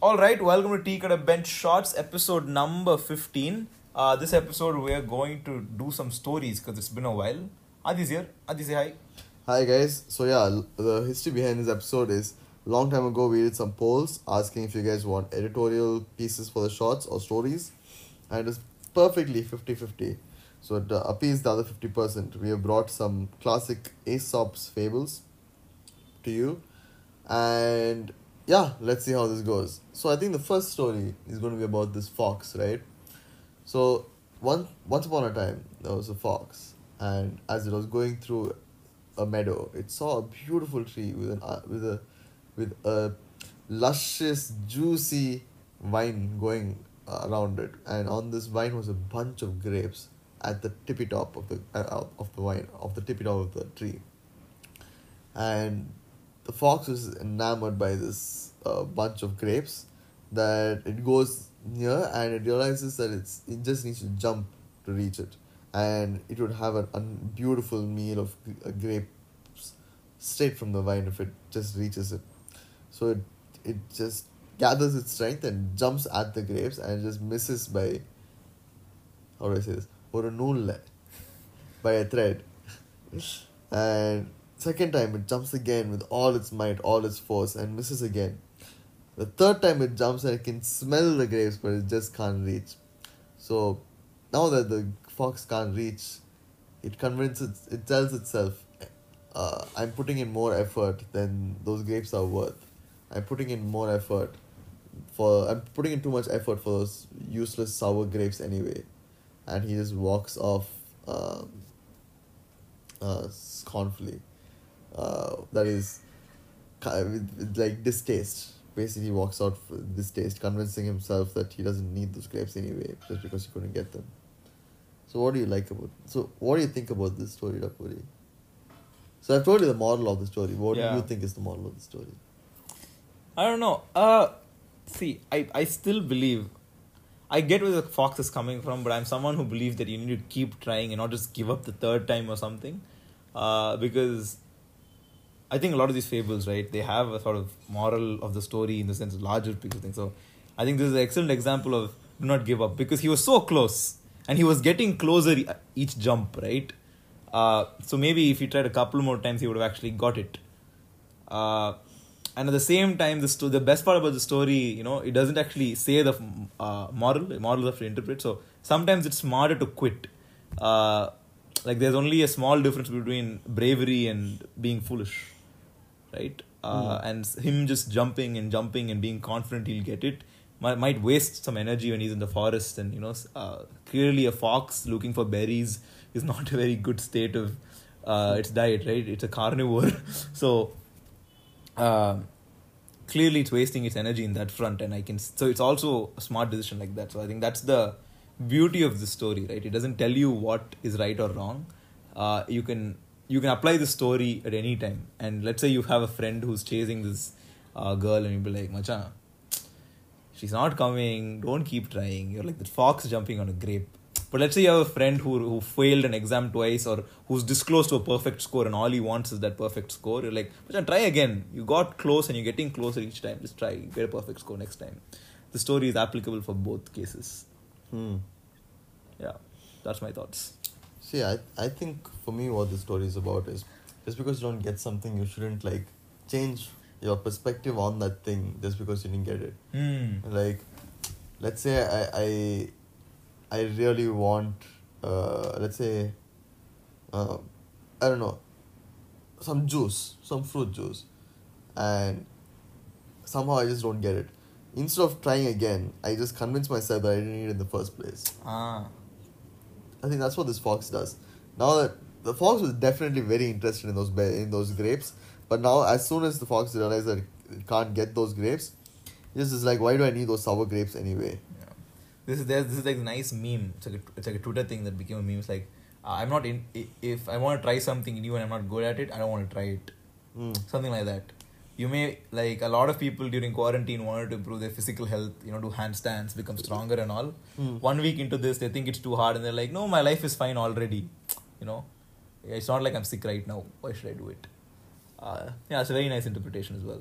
All 0.00 0.16
right, 0.16 0.40
welcome 0.40 0.76
to 0.76 0.82
Tea 0.84 1.00
Kadai 1.00 1.26
Bench 1.26 1.48
Shorts, 1.48 1.92
episode 1.98 2.46
number 2.46 2.96
15. 2.96 3.66
Uh, 3.96 4.14
this 4.14 4.32
episode, 4.32 4.76
we 4.76 4.92
are 4.92 5.02
going 5.02 5.42
to 5.42 5.66
do 5.76 5.90
some 5.90 6.12
stories 6.12 6.60
because 6.60 6.78
it's 6.78 6.88
been 6.88 7.04
a 7.04 7.12
while. 7.12 7.48
Adi's 7.84 8.08
here. 8.08 8.28
Adi, 8.48 8.62
say 8.62 8.74
hi. 8.74 8.92
Hi 9.46 9.64
guys. 9.64 10.04
So 10.06 10.22
yeah, 10.22 10.60
the 10.76 11.00
history 11.02 11.32
behind 11.32 11.58
this 11.58 11.68
episode 11.68 12.10
is 12.10 12.34
long 12.64 12.92
time 12.92 13.06
ago 13.06 13.26
we 13.26 13.42
did 13.42 13.56
some 13.56 13.72
polls 13.72 14.20
asking 14.28 14.64
if 14.64 14.76
you 14.76 14.82
guys 14.82 15.04
want 15.04 15.34
editorial 15.34 16.06
pieces 16.16 16.48
for 16.48 16.62
the 16.62 16.70
shorts 16.70 17.06
or 17.06 17.20
stories, 17.20 17.72
and 18.30 18.46
it's 18.46 18.60
perfectly 18.94 19.42
50-50. 19.42 20.16
So 20.60 20.78
to 20.78 21.02
appease 21.02 21.42
the 21.42 21.50
other 21.50 21.64
fifty 21.64 21.88
percent, 21.88 22.36
we 22.36 22.50
have 22.50 22.62
brought 22.62 22.88
some 22.88 23.30
classic 23.42 23.90
Aesop's 24.06 24.68
fables 24.68 25.22
to 26.22 26.30
you, 26.30 26.62
and 27.28 28.12
yeah, 28.48 28.72
let's 28.80 29.04
see 29.04 29.12
how 29.12 29.26
this 29.26 29.42
goes. 29.42 29.80
So 29.92 30.08
I 30.08 30.16
think 30.16 30.32
the 30.32 30.38
first 30.38 30.72
story 30.72 31.14
is 31.28 31.38
going 31.38 31.52
to 31.52 31.58
be 31.58 31.64
about 31.64 31.92
this 31.92 32.08
fox, 32.08 32.56
right? 32.56 32.80
So 33.66 34.06
one 34.40 34.66
once 34.86 35.04
upon 35.04 35.24
a 35.24 35.32
time 35.34 35.64
there 35.82 35.94
was 35.94 36.08
a 36.08 36.14
fox, 36.14 36.74
and 36.98 37.38
as 37.46 37.66
it 37.66 37.74
was 37.74 37.84
going 37.84 38.16
through 38.16 38.56
a 39.18 39.26
meadow, 39.26 39.70
it 39.74 39.90
saw 39.90 40.18
a 40.18 40.22
beautiful 40.22 40.82
tree 40.82 41.12
with 41.12 41.30
an 41.32 41.42
uh, 41.42 41.60
with 41.66 41.84
a 41.84 42.00
with 42.56 42.72
a 42.84 43.12
luscious, 43.68 44.54
juicy 44.66 45.44
vine 45.82 46.38
going 46.40 46.82
around 47.06 47.58
it, 47.58 47.72
and 47.84 48.08
on 48.08 48.30
this 48.30 48.46
vine 48.46 48.74
was 48.74 48.88
a 48.88 48.94
bunch 48.94 49.42
of 49.42 49.62
grapes 49.62 50.08
at 50.40 50.62
the 50.62 50.72
tippy 50.86 51.04
top 51.04 51.36
of 51.36 51.50
the 51.50 51.60
uh, 51.74 52.02
of 52.18 52.34
the 52.34 52.40
vine 52.40 52.66
of 52.80 52.94
the 52.94 53.02
tippy 53.02 53.24
top 53.24 53.40
of 53.40 53.52
the 53.52 53.64
tree, 53.76 54.00
and 55.34 55.92
the 56.48 56.52
fox 56.54 56.88
is 56.88 57.14
enamored 57.16 57.78
by 57.78 57.94
this 57.94 58.52
uh, 58.64 58.82
bunch 58.82 59.22
of 59.22 59.36
grapes 59.36 59.84
that 60.32 60.82
it 60.86 61.04
goes 61.04 61.48
near 61.64 62.10
and 62.14 62.32
it 62.32 62.42
realizes 62.44 62.96
that 62.96 63.10
it's, 63.10 63.42
it 63.46 63.62
just 63.62 63.84
needs 63.84 64.00
to 64.00 64.06
jump 64.24 64.46
to 64.86 64.92
reach 64.92 65.18
it. 65.18 65.36
And 65.74 66.22
it 66.30 66.40
would 66.40 66.52
have 66.52 66.74
a 66.74 66.88
un- 66.94 67.30
beautiful 67.36 67.82
meal 67.82 68.20
of 68.20 68.34
uh, 68.64 68.70
grapes 68.70 69.74
straight 70.18 70.56
from 70.56 70.72
the 70.72 70.80
vine 70.80 71.06
if 71.06 71.20
it 71.20 71.28
just 71.50 71.76
reaches 71.76 72.12
it. 72.12 72.22
So 72.90 73.10
it, 73.10 73.18
it 73.64 73.76
just 73.94 74.24
gathers 74.58 74.94
its 74.94 75.12
strength 75.12 75.44
and 75.44 75.76
jumps 75.76 76.06
at 76.12 76.32
the 76.34 76.40
grapes 76.42 76.78
and 76.78 77.02
just 77.04 77.20
misses 77.20 77.68
by, 77.68 78.00
how 79.38 79.50
do 79.50 79.56
I 79.56 79.60
say 79.60 79.72
this? 79.72 79.86
Or 80.12 80.24
a 80.26 80.30
noonle, 80.30 80.80
by 81.82 81.92
a 81.92 82.04
thread. 82.06 82.42
and 83.70 84.30
second 84.58 84.92
time 84.92 85.14
it 85.14 85.26
jumps 85.26 85.54
again 85.54 85.90
with 85.90 86.02
all 86.10 86.34
its 86.34 86.52
might 86.52 86.80
all 86.80 87.04
its 87.06 87.18
force 87.18 87.54
and 87.54 87.76
misses 87.76 88.02
again. 88.02 88.38
The 89.16 89.26
third 89.26 89.62
time 89.62 89.82
it 89.82 89.96
jumps 89.96 90.24
and 90.24 90.34
it 90.34 90.44
can 90.44 90.62
smell 90.62 91.16
the 91.16 91.26
grapes 91.26 91.56
but 91.56 91.72
it 91.72 91.88
just 91.88 92.14
can't 92.14 92.44
reach. 92.44 92.74
So 93.38 93.80
now 94.32 94.48
that 94.50 94.68
the 94.68 94.86
fox 95.08 95.44
can't 95.44 95.74
reach 95.74 96.02
it 96.82 96.98
convinces 96.98 97.66
it 97.70 97.86
tells 97.86 98.12
itself 98.12 98.64
uh, 99.34 99.64
i'm 99.76 99.90
putting 99.92 100.18
in 100.18 100.32
more 100.32 100.54
effort 100.54 101.02
than 101.12 101.56
those 101.64 101.82
grapes 101.82 102.14
are 102.14 102.24
worth. 102.24 102.66
I'm 103.10 103.24
putting 103.24 103.50
in 103.50 103.68
more 103.68 103.90
effort 103.90 104.34
for 105.12 105.48
i'm 105.48 105.60
putting 105.74 105.92
in 105.92 106.00
too 106.00 106.10
much 106.10 106.26
effort 106.30 106.62
for 106.62 106.70
those 106.80 107.06
useless 107.28 107.74
sour 107.74 108.04
grapes 108.04 108.40
anyway. 108.40 108.82
And 109.46 109.64
he 109.64 109.74
just 109.74 109.94
walks 109.94 110.36
off 110.36 110.68
um, 111.06 111.48
uh, 113.00 113.28
scornfully. 113.30 114.20
Uh, 114.94 115.36
that 115.52 115.66
is, 115.66 116.00
with, 116.84 117.54
like 117.56 117.82
distaste. 117.82 118.52
Basically, 118.74 119.10
walks 119.10 119.40
out 119.40 119.58
with 119.68 119.96
distaste, 119.96 120.40
convincing 120.40 120.86
himself 120.86 121.34
that 121.34 121.52
he 121.52 121.62
doesn't 121.64 121.92
need 121.92 122.14
those 122.14 122.28
grapes 122.28 122.56
anyway, 122.56 122.94
just 123.08 123.22
because 123.22 123.44
he 123.46 123.50
couldn't 123.52 123.74
get 123.74 123.90
them. 123.92 124.04
So, 125.08 125.20
what 125.20 125.34
do 125.34 125.40
you 125.40 125.46
like 125.46 125.70
about? 125.70 125.90
So, 126.06 126.30
what 126.38 126.56
do 126.56 126.62
you 126.62 126.68
think 126.68 126.90
about 126.90 127.18
this 127.18 127.32
story, 127.32 127.58
Rapuri? 127.60 128.02
So, 129.20 129.34
I've 129.34 129.44
told 129.44 129.62
you 129.62 129.66
the 129.66 129.74
moral 129.74 130.08
of 130.08 130.20
the 130.20 130.26
story. 130.26 130.54
What 130.54 130.76
Yeah. 130.76 130.90
do 130.90 130.96
you 130.96 131.02
think 131.02 131.22
is 131.24 131.34
the 131.34 131.40
moral 131.40 131.66
of 131.66 131.74
the 131.74 131.80
story? 131.80 132.12
I 133.36 133.44
don't 133.44 133.60
know. 133.60 133.82
Uh, 133.94 134.28
see, 134.86 135.20
I, 135.32 135.48
I 135.54 135.64
still 135.64 136.00
believe. 136.00 136.48
I 137.30 137.40
get 137.42 137.62
where 137.62 137.70
the 137.70 137.82
fox 137.82 138.18
is 138.18 138.30
coming 138.30 138.62
from, 138.62 138.82
but 138.84 138.92
I'm 138.92 139.04
someone 139.04 139.34
who 139.34 139.44
believes 139.44 139.76
that 139.76 139.88
you 139.88 139.98
need 139.98 140.18
to 140.18 140.24
keep 140.28 140.60
trying 140.60 140.92
and 140.92 140.98
not 140.98 141.10
just 141.10 141.34
give 141.34 141.50
up 141.50 141.64
the 141.64 141.72
third 141.72 142.06
time 142.08 142.30
or 142.30 142.36
something. 142.36 142.80
Uh, 143.34 143.76
because 143.76 144.38
I 145.50 145.58
think 145.58 145.74
a 145.74 145.76
lot 145.76 145.88
of 145.88 145.94
these 145.94 146.06
fables, 146.06 146.46
right, 146.46 146.70
they 146.70 146.80
have 146.80 147.08
a 147.12 147.20
sort 147.20 147.36
of 147.36 147.50
moral 147.68 148.22
of 148.22 148.34
the 148.34 148.42
story 148.42 148.80
in 148.80 148.86
the 148.86 148.94
sense 148.94 149.14
of 149.14 149.22
larger 149.22 149.54
picture 149.54 149.78
thing. 149.78 149.92
So 149.92 150.12
I 150.58 150.64
think 150.64 150.78
this 150.78 150.88
is 150.88 150.92
an 150.92 150.98
excellent 151.00 151.30
example 151.30 151.74
of 151.74 151.94
do 152.20 152.26
not 152.26 152.44
give 152.44 152.60
up 152.60 152.76
because 152.76 153.00
he 153.00 153.08
was 153.08 153.22
so 153.24 153.40
close 153.40 153.96
and 154.28 154.36
he 154.36 154.44
was 154.44 154.60
getting 154.60 154.96
closer 154.98 155.36
each 155.74 155.98
jump, 155.98 156.38
right? 156.42 156.72
Uh, 157.32 157.64
so 157.82 157.96
maybe 157.96 158.30
if 158.30 158.40
he 158.40 158.46
tried 158.46 158.66
a 158.66 158.70
couple 158.70 159.00
more 159.02 159.18
times, 159.18 159.40
he 159.40 159.46
would 159.46 159.56
have 159.56 159.70
actually 159.70 159.90
got 159.90 160.18
it. 160.18 160.38
Uh, 161.28 161.74
and 162.36 162.48
at 162.48 162.52
the 162.52 162.60
same 162.60 162.96
time, 162.96 163.20
the 163.20 163.28
sto- 163.28 163.48
the 163.48 163.60
best 163.60 163.84
part 163.84 163.96
about 163.96 164.12
the 164.12 164.20
story, 164.20 164.52
you 164.54 164.84
know, 164.84 164.98
it 165.00 165.12
doesn't 165.12 165.38
actually 165.38 165.74
say 165.74 166.02
the 166.02 166.14
uh, 166.60 166.88
moral. 166.92 167.24
The 167.24 167.40
moral 167.40 167.66
have 167.66 167.78
to 167.78 167.84
interpret. 167.84 168.22
So 168.22 168.40
sometimes 168.62 169.06
it's 169.06 169.18
smarter 169.18 169.54
to 169.56 169.66
quit. 169.66 170.06
Uh, 170.58 171.10
like 171.64 171.78
there's 171.78 171.94
only 171.94 172.22
a 172.22 172.28
small 172.28 172.60
difference 172.60 172.88
between 172.88 173.40
bravery 173.46 174.06
and 174.06 174.46
being 174.60 174.80
foolish, 174.80 175.24
right? 176.12 176.42
Uh, 176.64 177.00
And 177.02 177.26
him 177.40 177.66
just 177.66 177.90
jumping 177.90 178.36
and 178.36 178.50
jumping 178.50 178.90
and 178.90 179.00
being 179.00 179.20
confident 179.20 179.66
he'll 179.66 179.84
get 179.84 180.04
it 180.04 180.24
might, 180.60 180.78
might 180.78 181.00
waste 181.00 181.44
some 181.44 181.56
energy 181.56 181.90
when 181.90 182.00
he's 182.00 182.12
in 182.12 182.18
the 182.18 182.26
forest. 182.26 182.78
And 182.78 182.92
you 182.94 183.00
know, 183.00 183.14
uh, 183.36 183.60
clearly 183.86 184.26
a 184.26 184.32
fox 184.32 184.86
looking 184.86 185.12
for 185.12 185.24
berries 185.24 185.80
is 186.14 186.24
not 186.32 186.50
a 186.52 186.56
very 186.56 186.76
good 186.76 187.00
state 187.00 187.36
of 187.36 187.56
uh, 188.04 188.36
its 188.38 188.50
diet, 188.50 188.84
right? 188.86 189.06
It's 189.06 189.24
a 189.24 189.28
carnivore, 189.28 189.92
so 190.32 190.72
um, 191.76 192.26
clearly 193.06 193.40
it's 193.40 193.52
wasting 193.52 193.84
its 193.84 193.96
energy 193.96 194.24
in 194.24 194.32
that 194.34 194.50
front 194.50 194.80
and 194.82 194.92
i 194.94 195.00
can 195.00 195.18
so 195.18 195.46
it's 195.46 195.60
also 195.60 196.10
a 196.16 196.20
smart 196.20 196.50
decision 196.50 196.78
like 196.78 196.94
that 196.94 197.10
so 197.10 197.20
i 197.20 197.26
think 197.26 197.40
that's 197.40 197.62
the 197.62 197.94
beauty 198.46 198.82
of 198.82 199.00
the 199.00 199.06
story 199.06 199.46
right 199.48 199.64
it 199.64 199.70
doesn't 199.70 199.96
tell 199.96 200.10
you 200.10 200.30
what 200.30 200.76
is 200.82 200.98
right 200.98 201.18
or 201.18 201.28
wrong 201.30 201.66
uh, 202.16 202.44
you 202.48 202.62
can 202.62 202.96
you 203.28 203.40
can 203.40 203.50
apply 203.50 203.76
the 203.76 203.86
story 203.86 204.42
at 204.44 204.54
any 204.54 204.74
time. 204.76 205.06
And 205.18 205.44
let's 205.44 205.60
say 205.60 205.68
you 205.68 205.82
have 205.82 206.02
a 206.02 206.08
friend 206.08 206.42
who's 206.42 206.62
chasing 206.62 207.02
this 207.02 207.32
uh, 207.76 207.94
girl 207.94 208.24
and 208.24 208.32
you'll 208.32 208.42
be 208.42 208.50
like 208.50 208.70
machan 208.70 209.04
she's 210.38 210.52
not 210.52 210.76
coming. 210.76 211.40
Don't 211.40 211.64
keep 211.64 211.90
trying. 211.90 212.30
You're 212.30 212.44
like 212.44 212.58
the 212.58 212.64
fox 212.64 213.08
jumping 213.08 213.40
on 213.40 213.48
a 213.48 213.52
grape. 213.52 213.88
But 214.30 214.40
let's 214.40 214.54
say 214.54 214.62
you 214.62 214.68
have 214.68 214.80
a 214.80 214.84
friend 214.84 215.20
who, 215.20 215.38
who 215.38 215.60
failed 215.60 216.04
an 216.04 216.12
exam 216.12 216.50
twice 216.52 216.86
or 216.86 217.04
who's 217.26 217.42
disclosed 217.42 217.88
to 217.90 217.96
a 217.96 218.00
perfect 218.00 218.42
score 218.42 218.66
and 218.66 218.74
all 218.74 218.90
he 218.90 219.00
wants 219.00 219.32
is 219.32 219.40
that 219.40 219.56
perfect 219.56 219.90
score. 219.92 220.22
You're 220.22 220.32
like 220.32 220.52
"Machan, 220.68 220.84
try 220.84 220.98
again. 220.98 221.44
You 221.52 221.64
got 221.64 221.96
close 221.96 222.28
and 222.28 222.36
you're 222.36 222.44
getting 222.44 222.70
closer 222.70 223.00
each 223.00 223.22
time. 223.22 223.38
Just 223.40 223.56
try. 223.58 223.76
Get 223.76 224.04
a 224.04 224.08
perfect 224.08 224.40
score 224.40 224.58
next 224.58 224.76
time. 224.76 225.00
The 225.52 225.58
story 225.58 225.88
is 225.88 225.96
applicable 225.96 226.42
for 226.42 226.54
both 226.54 226.92
cases. 226.92 227.46
Hmm. 227.90 228.16
yeah. 229.18 229.32
That's 229.82 230.02
my 230.02 230.12
thoughts 230.12 230.57
See, 231.10 231.22
I, 231.22 231.38
I 231.56 231.70
think 231.70 232.06
for 232.22 232.32
me, 232.32 232.50
what 232.50 232.70
the 232.70 232.76
story 232.76 233.06
is 233.06 233.16
about 233.16 233.48
is 233.48 233.64
just 234.04 234.18
because 234.18 234.42
you 234.42 234.48
don't 234.48 234.58
get 234.58 234.78
something, 234.78 235.16
you 235.16 235.24
shouldn't 235.24 235.64
like 235.64 235.86
change 236.30 236.68
your 237.00 237.16
perspective 237.16 237.78
on 237.78 237.98
that 238.00 238.22
thing 238.24 238.58
just 238.60 238.78
because 238.78 239.06
you 239.06 239.10
didn't 239.12 239.24
get 239.24 239.40
it. 239.40 239.54
Hmm. 239.72 240.16
Like, 240.30 240.60
let's 241.40 241.62
say 241.62 241.80
I 241.82 242.02
I, 242.12 242.68
I 243.50 243.62
really 243.78 244.08
want, 244.08 244.54
uh, 245.02 245.56
let's 245.58 245.78
say, 245.78 246.12
uh, 247.10 247.38
I 248.02 248.08
don't 248.10 248.18
know, 248.18 248.38
some 249.40 249.66
juice, 249.66 250.16
some 250.22 250.44
fruit 250.44 250.72
juice, 250.72 251.04
and 251.74 252.26
somehow 253.24 253.60
I 253.60 253.64
just 253.64 253.82
don't 253.82 254.02
get 254.02 254.14
it. 254.14 254.28
Instead 254.76 255.04
of 255.04 255.22
trying 255.22 255.46
again, 255.46 255.94
I 256.04 256.16
just 256.16 256.36
convince 256.36 256.68
myself 256.68 257.02
that 257.04 257.12
I 257.12 257.14
didn't 257.14 257.32
need 257.32 257.46
it 257.46 257.50
in 257.52 257.58
the 257.58 257.64
first 257.64 257.98
place. 257.98 258.34
ah 258.44 258.88
I 260.02 260.08
think 260.08 260.20
that's 260.20 260.36
what 260.36 260.46
this 260.46 260.58
fox 260.58 260.90
does. 260.90 261.16
Now 261.58 261.76
that 261.76 261.92
the 262.22 262.34
fox 262.34 262.60
was 262.62 262.72
definitely 262.74 263.20
very 263.20 263.50
interested 263.50 263.88
in 263.88 263.96
those 263.96 264.10
in 264.10 264.50
those 264.50 264.70
grapes, 264.72 265.12
but 265.48 265.60
now 265.60 265.82
as 265.82 266.08
soon 266.08 266.24
as 266.24 266.38
the 266.38 266.46
fox 266.46 266.74
realizes 266.74 267.06
that 267.06 267.18
it 267.18 267.66
can't 267.66 267.94
get 267.94 268.14
those 268.14 268.34
grapes, 268.34 268.72
this 269.34 269.52
is 269.52 269.64
like, 269.64 269.80
why 269.80 269.96
do 269.96 270.04
I 270.04 270.10
need 270.10 270.28
those 270.28 270.44
sour 270.44 270.66
grapes 270.66 270.94
anyway? 270.96 271.38
Yeah. 271.60 271.72
This 272.26 272.40
is 272.40 272.46
there's 272.46 272.66
this 272.66 272.78
is 272.78 272.84
like 272.84 272.96
a 272.96 273.00
nice 273.00 273.32
meme. 273.32 273.74
It's 273.76 273.86
like 273.86 273.96
a, 273.96 274.00
it's 274.16 274.26
like 274.26 274.36
a 274.36 274.40
Twitter 274.40 274.64
thing 274.64 274.84
that 274.84 274.98
became 274.98 275.18
a 275.18 275.22
meme. 275.22 275.38
It's 275.38 275.48
like 275.48 275.68
uh, 276.04 276.12
I'm 276.12 276.28
not 276.28 276.46
in. 276.46 276.64
If 277.02 277.28
I 277.28 277.38
want 277.38 277.60
to 277.60 277.66
try 277.66 277.78
something 277.78 278.20
new 278.20 278.34
and 278.36 278.44
I'm 278.44 278.50
not 278.50 278.68
good 278.68 278.84
at 278.84 279.00
it, 279.00 279.12
I 279.12 279.18
don't 279.18 279.30
want 279.30 279.48
to 279.48 279.54
try 279.54 279.64
it. 279.64 279.90
Mm. 280.38 280.68
Something 280.68 280.92
like 280.92 281.06
that. 281.06 281.22
You 281.82 281.88
may 281.88 282.04
like 282.38 282.62
a 282.68 282.68
lot 282.68 282.90
of 282.92 282.96
people 283.02 283.28
during 283.34 283.52
quarantine 283.58 284.04
wanted 284.04 284.30
to 284.30 284.36
improve 284.36 284.60
their 284.64 284.70
physical 284.78 285.06
health. 285.06 285.44
You 285.46 285.52
know, 285.52 285.60
do 285.66 285.70
handstands, 285.80 286.36
become 286.40 286.58
stronger 286.62 286.96
and 287.02 287.12
all. 287.16 287.28
Mm. 287.58 287.80
One 287.80 288.00
week 288.06 288.18
into 288.24 288.36
this, 288.46 288.58
they 288.62 288.68
think 288.76 288.88
it's 288.92 288.98
too 288.98 289.14
hard 289.20 289.36
and 289.36 289.44
they're 289.44 289.58
like, 289.60 289.70
no, 289.76 289.86
my 289.86 290.00
life 290.00 290.24
is 290.30 290.34
fine 290.34 290.56
already. 290.56 291.08
You 291.60 291.66
know, 291.66 291.84
it's 292.44 292.68
not 292.72 292.82
like 292.82 292.96
I'm 292.96 293.04
sick 293.04 293.24
right 293.24 293.46
now. 293.52 293.62
Why 293.80 293.92
should 293.92 294.10
I 294.10 294.14
do 294.14 294.28
it? 294.30 294.48
Uh, 295.20 295.50
yeah, 295.70 295.80
it's 295.80 295.90
a 295.90 295.92
very 296.00 296.08
nice 296.08 296.26
interpretation 296.26 296.76
as 296.76 296.82
well. 296.82 297.00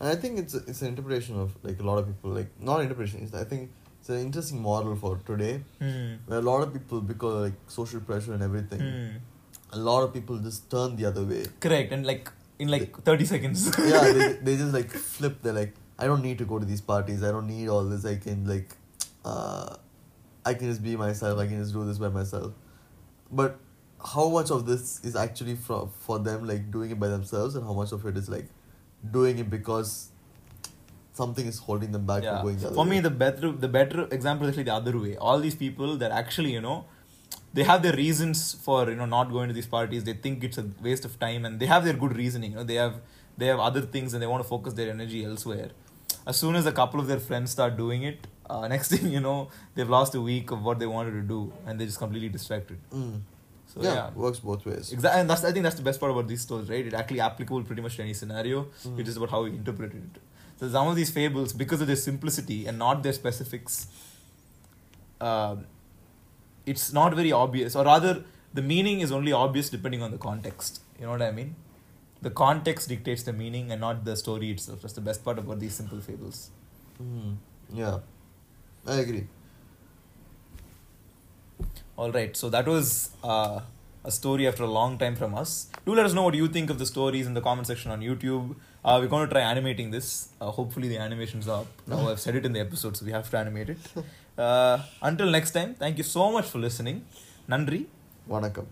And 0.00 0.10
I 0.10 0.16
think 0.16 0.38
it's 0.38 0.54
a, 0.54 0.58
it's 0.66 0.82
an 0.82 0.88
interpretation 0.88 1.40
of 1.40 1.56
like 1.62 1.80
a 1.80 1.82
lot 1.90 1.98
of 1.98 2.06
people 2.06 2.30
like 2.32 2.50
not 2.60 2.80
interpretation. 2.82 3.22
It's, 3.22 3.34
I 3.34 3.44
think 3.44 3.70
it's 4.00 4.10
an 4.10 4.18
interesting 4.20 4.60
model 4.62 4.96
for 4.96 5.16
today 5.26 5.60
Hmm. 5.80 6.14
where 6.26 6.40
a 6.40 6.42
lot 6.42 6.62
of 6.62 6.72
people 6.74 7.00
because 7.00 7.34
of, 7.36 7.40
like 7.48 7.58
social 7.68 8.00
pressure 8.00 8.34
and 8.34 8.42
everything, 8.42 8.80
Hmm. 8.80 9.16
a 9.72 9.78
lot 9.78 10.02
of 10.02 10.12
people 10.12 10.36
just 10.50 10.70
turn 10.70 10.96
the 10.96 11.06
other 11.06 11.24
way. 11.24 11.44
Correct, 11.60 11.90
and 11.92 12.06
like 12.06 12.30
in 12.58 12.68
like 12.68 13.02
thirty 13.02 13.24
seconds. 13.24 13.66
yeah, 13.78 14.12
they, 14.12 14.32
they 14.42 14.56
just 14.56 14.72
like 14.72 14.90
flip. 14.90 15.42
They're 15.42 15.52
like, 15.52 15.74
I 15.98 16.06
don't 16.06 16.22
need 16.22 16.38
to 16.38 16.44
go 16.44 16.58
to 16.58 16.64
these 16.64 16.80
parties. 16.80 17.22
I 17.22 17.30
don't 17.30 17.46
need 17.46 17.68
all 17.68 17.84
this. 17.84 18.04
I 18.04 18.16
can 18.16 18.44
like, 18.46 18.74
uh, 19.24 19.76
I 20.44 20.54
can 20.54 20.68
just 20.68 20.82
be 20.82 20.96
myself. 20.96 21.38
I 21.38 21.46
can 21.46 21.58
just 21.58 21.72
do 21.72 21.84
this 21.84 21.98
by 21.98 22.08
myself. 22.08 22.52
But 23.30 23.58
how 24.04 24.28
much 24.28 24.50
of 24.50 24.66
this 24.66 25.04
is 25.04 25.16
actually 25.16 25.56
for 25.56 25.90
for 26.00 26.18
them 26.18 26.46
like 26.46 26.70
doing 26.70 26.90
it 26.90 27.00
by 27.00 27.08
themselves, 27.08 27.54
and 27.54 27.64
how 27.64 27.72
much 27.72 27.92
of 27.92 28.06
it 28.06 28.16
is 28.16 28.28
like 28.28 28.46
doing 29.10 29.38
it 29.38 29.50
because 29.50 30.10
something 31.12 31.46
is 31.46 31.58
holding 31.58 31.92
them 31.92 32.06
back 32.06 32.22
yeah. 32.22 32.36
from 32.36 32.46
going 32.46 32.58
the 32.58 32.70
For 32.70 32.84
way. 32.84 32.90
me, 32.90 33.00
the 33.00 33.10
better 33.10 33.50
the 33.52 33.68
better 33.68 34.06
example 34.10 34.46
is 34.46 34.52
actually 34.52 34.70
the 34.70 34.74
other 34.74 34.98
way. 34.98 35.16
All 35.16 35.38
these 35.38 35.54
people 35.54 35.96
that 35.96 36.10
actually 36.10 36.52
you 36.52 36.60
know. 36.60 36.78
They 37.52 37.64
have 37.64 37.82
their 37.82 37.94
reasons 37.94 38.54
for 38.54 38.88
you 38.90 38.96
know 38.96 39.06
not 39.06 39.30
going 39.30 39.48
to 39.48 39.54
these 39.54 39.66
parties. 39.66 40.04
They 40.04 40.12
think 40.12 40.44
it's 40.44 40.58
a 40.58 40.66
waste 40.82 41.04
of 41.04 41.18
time, 41.18 41.44
and 41.44 41.58
they 41.60 41.66
have 41.66 41.84
their 41.84 41.94
good 41.94 42.16
reasoning. 42.16 42.52
You 42.52 42.58
know, 42.58 42.64
they 42.64 42.74
have 42.74 43.00
they 43.36 43.46
have 43.46 43.58
other 43.58 43.80
things, 43.80 44.12
and 44.14 44.22
they 44.22 44.26
want 44.26 44.42
to 44.42 44.48
focus 44.48 44.74
their 44.74 44.90
energy 44.90 45.24
elsewhere. 45.24 45.70
As 46.26 46.36
soon 46.36 46.56
as 46.56 46.66
a 46.66 46.72
couple 46.72 47.00
of 47.00 47.06
their 47.06 47.20
friends 47.20 47.50
start 47.50 47.76
doing 47.76 48.02
it, 48.02 48.26
uh, 48.50 48.68
next 48.74 48.88
thing 48.90 49.10
you 49.10 49.20
know, 49.20 49.48
they've 49.74 49.88
lost 49.88 50.14
a 50.14 50.20
week 50.20 50.50
of 50.50 50.62
what 50.62 50.78
they 50.78 50.86
wanted 50.86 51.12
to 51.12 51.22
do, 51.22 51.52
and 51.66 51.80
they're 51.80 51.86
just 51.86 51.98
completely 51.98 52.28
distracted. 52.28 52.78
Mm. 52.92 53.20
So 53.66 53.82
yeah, 53.82 53.94
yeah, 53.94 54.10
works 54.14 54.38
both 54.40 54.64
ways. 54.64 54.92
Exactly, 54.92 55.20
and 55.20 55.30
that's 55.30 55.44
I 55.44 55.52
think 55.52 55.62
that's 55.62 55.76
the 55.76 55.82
best 55.82 56.00
part 56.00 56.12
about 56.12 56.28
these 56.28 56.40
stories, 56.40 56.68
right? 56.68 56.84
It's 56.84 56.94
actually 56.94 57.20
applicable 57.20 57.64
pretty 57.64 57.82
much 57.82 57.96
to 57.96 58.02
any 58.02 58.14
scenario. 58.14 58.64
Mm. 58.84 58.98
It's 58.98 59.06
just 59.08 59.18
about 59.18 59.30
how 59.30 59.44
we 59.44 59.50
interpret 59.50 59.92
it. 59.92 60.20
So 60.58 60.68
some 60.68 60.88
of 60.88 60.96
these 60.96 61.10
fables, 61.10 61.52
because 61.52 61.80
of 61.80 61.86
their 61.86 61.96
simplicity 61.96 62.66
and 62.66 62.78
not 62.78 63.02
their 63.02 63.12
specifics, 63.12 63.86
um, 65.20 65.66
it's 66.72 66.92
not 66.92 67.14
very 67.14 67.32
obvious, 67.32 67.76
or 67.76 67.84
rather, 67.84 68.12
the 68.58 68.62
meaning 68.62 69.00
is 69.00 69.12
only 69.12 69.32
obvious 69.32 69.70
depending 69.70 70.02
on 70.02 70.10
the 70.10 70.18
context. 70.18 70.82
You 70.98 71.06
know 71.06 71.12
what 71.12 71.22
I 71.22 71.30
mean? 71.30 71.56
The 72.20 72.30
context 72.30 72.88
dictates 72.88 73.22
the 73.22 73.32
meaning, 73.32 73.70
and 73.72 73.80
not 73.80 74.04
the 74.04 74.16
story 74.16 74.50
itself. 74.50 74.82
That's 74.82 74.94
the 74.94 75.00
best 75.08 75.24
part 75.24 75.38
about 75.38 75.60
these 75.60 75.74
simple 75.74 76.00
fables. 76.00 76.50
Mm. 77.02 77.36
Yeah, 77.72 77.98
I 78.86 78.96
agree. 78.96 79.26
All 81.96 82.12
right, 82.12 82.36
so 82.36 82.48
that 82.50 82.66
was 82.66 83.10
uh, 83.24 83.60
a 84.04 84.10
story 84.10 84.46
after 84.46 84.62
a 84.62 84.72
long 84.78 84.98
time 84.98 85.16
from 85.16 85.34
us. 85.34 85.68
Do 85.84 85.94
let 85.94 86.06
us 86.06 86.12
know 86.14 86.22
what 86.22 86.34
you 86.34 86.48
think 86.48 86.70
of 86.70 86.78
the 86.78 86.86
stories 86.86 87.26
in 87.26 87.34
the 87.34 87.40
comment 87.40 87.66
section 87.66 87.90
on 87.90 88.00
YouTube. 88.00 88.54
Uh, 88.84 88.98
we're 89.00 89.08
going 89.08 89.26
to 89.28 89.32
try 89.32 89.42
animating 89.42 89.90
this. 89.90 90.28
Uh, 90.40 90.50
hopefully, 90.50 90.88
the 90.88 90.98
animation's 90.98 91.48
are 91.48 91.62
up. 91.62 91.66
Now, 91.86 92.08
I've 92.08 92.20
said 92.20 92.36
it 92.36 92.46
in 92.46 92.52
the 92.52 92.60
episode, 92.60 92.96
so 92.96 93.04
we 93.04 93.12
have 93.12 93.28
to 93.30 93.38
animate 93.38 93.70
it. 93.70 93.78
Uh, 94.38 94.78
until 95.02 95.30
next 95.30 95.50
time, 95.50 95.74
thank 95.74 95.98
you 95.98 96.04
so 96.04 96.30
much 96.30 96.46
for 96.46 96.58
listening. 96.58 97.04
Nandri. 97.48 97.86
Vanakkam. 98.28 98.66